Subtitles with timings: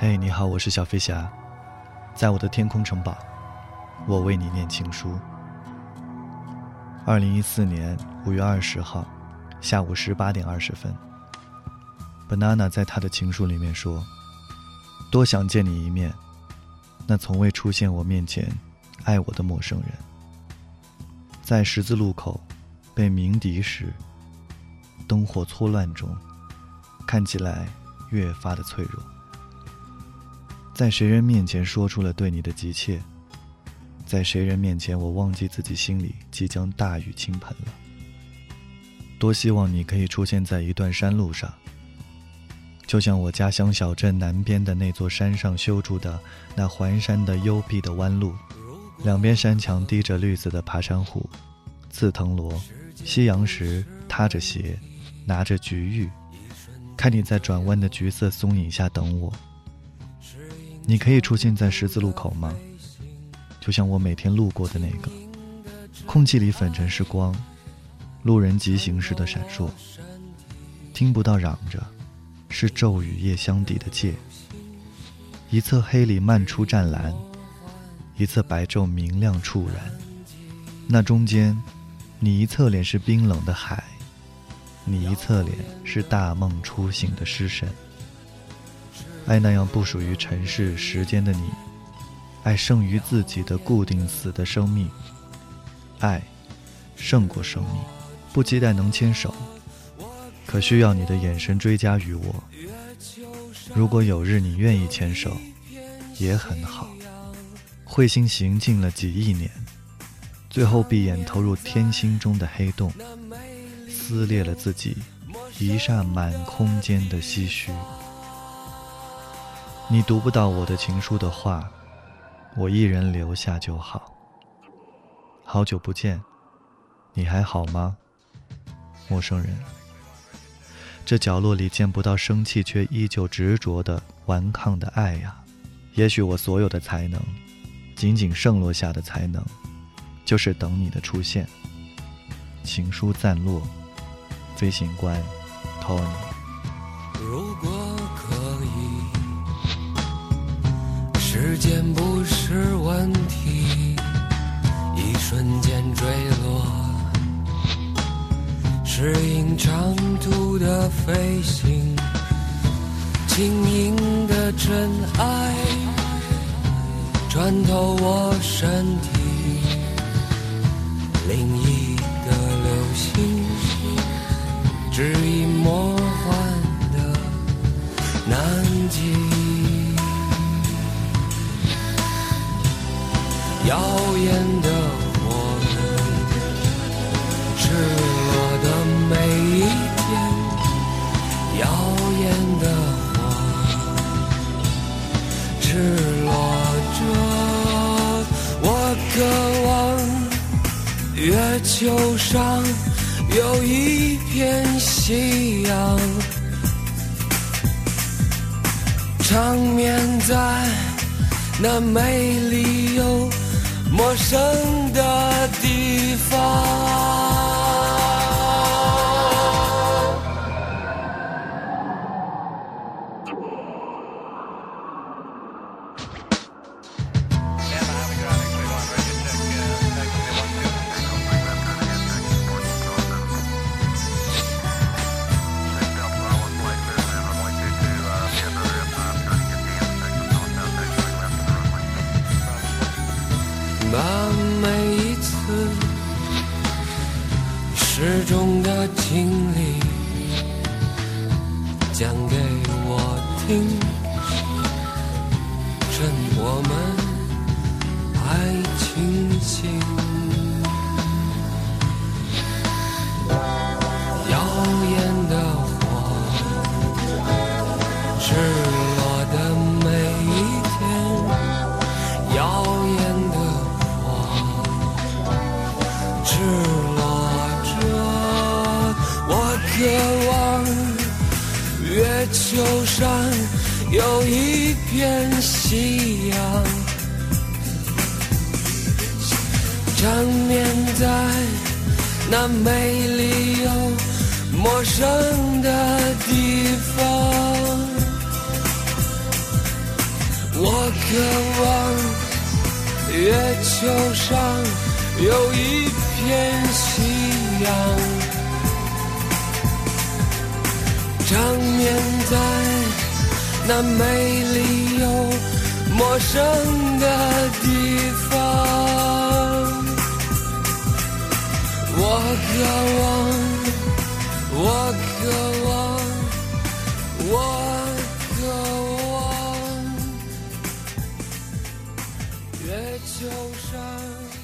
[0.00, 1.28] 嘿，你好，我是小飞侠，
[2.14, 3.18] 在我的天空城堡，
[4.06, 5.18] 我为你念情书。
[7.04, 9.04] 二零一四年五月二十号
[9.60, 10.94] 下午十八点二十分
[12.30, 14.06] ，banana 在他的情书里面说
[15.10, 16.14] ：“多想见你一面，
[17.04, 18.48] 那从未出现我面前
[19.02, 19.90] 爱我的陌生人，
[21.42, 22.40] 在十字路口
[22.94, 23.92] 被鸣笛时，
[25.08, 26.08] 灯火错乱中，
[27.04, 27.66] 看起来
[28.10, 29.02] 越发的脆弱。”
[30.78, 33.00] 在谁人面前说出了对你的急切？
[34.06, 37.72] 在谁人面前，我忘记自己心里即将大雨倾盆了。
[39.18, 41.52] 多希望你可以出现在一段山路上，
[42.86, 46.16] 就像我家乡小镇南边的那座山上修筑的
[46.54, 48.32] 那环山的幽闭的弯路，
[49.02, 51.28] 两边山墙滴着绿色的爬山虎、
[51.90, 52.54] 刺藤萝，
[52.94, 54.78] 夕阳时踏着鞋，
[55.26, 56.08] 拿着橘玉，
[56.96, 59.32] 看你在转弯的橘色松影下等我。
[60.90, 62.56] 你可以出现在十字路口吗？
[63.60, 65.10] 就像我每天路过的那个，
[66.06, 67.36] 空气里粉尘是光，
[68.22, 69.68] 路人疾行时的闪烁。
[70.94, 71.86] 听不到嚷着，
[72.48, 74.14] 是昼与夜相抵的界。
[75.50, 77.14] 一侧黑里漫出湛蓝，
[78.16, 79.92] 一侧白昼明亮触然。
[80.86, 81.54] 那中间，
[82.18, 83.84] 你一侧脸是冰冷的海，
[84.86, 87.68] 你一侧脸是大梦初醒的诗神。
[89.28, 91.50] 爱那样不属于尘世时间的你，
[92.44, 94.90] 爱胜于自己的固定死的生命，
[95.98, 96.22] 爱
[96.96, 97.74] 胜过生命，
[98.32, 99.34] 不期待能牵手，
[100.46, 102.42] 可需要你的眼神追加于我。
[103.74, 105.36] 如果有日你愿意牵手，
[106.16, 106.88] 也很好。
[107.86, 109.50] 彗星行进了几亿年，
[110.48, 112.90] 最后闭眼投入天星中的黑洞，
[113.90, 114.96] 撕裂了自己
[115.58, 117.70] 一霎满空间的唏嘘。
[119.90, 121.66] 你读不到我的情书的话，
[122.54, 124.14] 我一人留下就好。
[125.44, 126.20] 好久不见，
[127.14, 127.96] 你还好吗，
[129.08, 129.56] 陌生人？
[131.06, 135.34] 这角落里见不到生气，却依旧执着的顽抗的爱呀。
[135.94, 137.18] 也许我所有的才能，
[137.96, 139.42] 仅仅剩落下的才能，
[140.26, 141.48] 就是等你的出现。
[142.62, 143.66] 情书暂落，
[144.54, 145.18] 飞行官
[145.80, 146.27] ，Tony。
[151.58, 153.96] 间不是问题，
[154.96, 156.06] 一瞬间坠
[156.44, 156.64] 落，
[158.84, 161.96] 适应长途的飞行，
[163.26, 164.88] 轻盈的尘
[165.18, 165.54] 埃
[167.28, 169.17] 穿透我身体，
[183.68, 183.76] 耀
[184.16, 184.26] 眼
[184.62, 184.68] 的
[185.20, 185.28] 火，
[187.58, 188.30] 赤裸
[188.64, 188.66] 的
[189.10, 189.12] 每
[189.58, 189.60] 一
[189.98, 190.02] 天。
[191.60, 191.62] 耀
[192.18, 192.24] 眼
[192.60, 192.64] 的
[193.12, 193.16] 火，
[195.60, 195.66] 赤
[196.24, 196.26] 裸
[196.96, 196.98] 着。
[198.62, 198.66] 我
[199.12, 199.14] 渴
[199.68, 199.70] 望
[201.14, 201.26] 月
[201.62, 201.76] 球
[202.16, 202.32] 上
[203.36, 206.00] 有一片夕阳，
[209.24, 210.34] 长眠在
[211.60, 212.97] 那美丽
[255.98, 256.06] 趁
[256.36, 256.70] 我们
[258.14, 258.22] 还
[258.78, 258.86] 清
[259.40, 259.50] 醒
[264.30, 264.32] 耀
[264.86, 264.94] 眼
[265.28, 265.34] 的
[265.66, 265.76] 火
[268.20, 268.26] 赤
[268.94, 269.00] 裸
[269.32, 269.34] 的
[269.82, 269.86] 每
[270.22, 270.24] 一
[270.70, 270.78] 天
[272.36, 272.38] 耀
[272.94, 273.02] 眼
[273.32, 273.36] 的
[273.98, 274.06] 火
[276.24, 276.30] 赤
[276.94, 276.98] 裸
[277.64, 277.68] 着
[279.26, 279.32] 我
[279.66, 279.74] 渴
[280.28, 280.30] 望
[281.82, 281.90] 月
[282.30, 282.38] 球
[282.84, 282.96] 上
[283.90, 286.36] 有一片夕阳，
[289.96, 291.06] 缠绵在
[292.30, 293.70] 那美丽又
[294.58, 295.68] 陌生的
[296.26, 296.98] 地方。
[300.60, 300.62] 我
[301.00, 301.06] 渴
[301.62, 301.66] 望
[303.16, 303.24] 月
[303.62, 303.68] 球
[304.14, 304.28] 上
[305.18, 305.88] 有一
[306.18, 306.26] 片
[306.74, 306.84] 夕
[307.64, 307.66] 阳，
[311.26, 311.32] 长
[311.78, 311.80] 眠
[312.30, 312.36] 在
[313.70, 315.06] 那美丽又
[315.94, 316.40] 陌生
[316.98, 317.06] 的
[317.60, 317.66] 地
[318.30, 318.32] 方。
[322.00, 322.02] 我
[322.48, 322.50] 渴
[322.98, 323.02] 望
[324.54, 324.58] 我
[325.04, 325.16] 渴
[325.68, 325.70] 望
[327.28, 327.32] 我
[328.32, 328.40] 渴
[329.12, 329.14] 望
[332.64, 332.66] 月
[333.04, 333.18] 球
[333.70, 334.37] 上。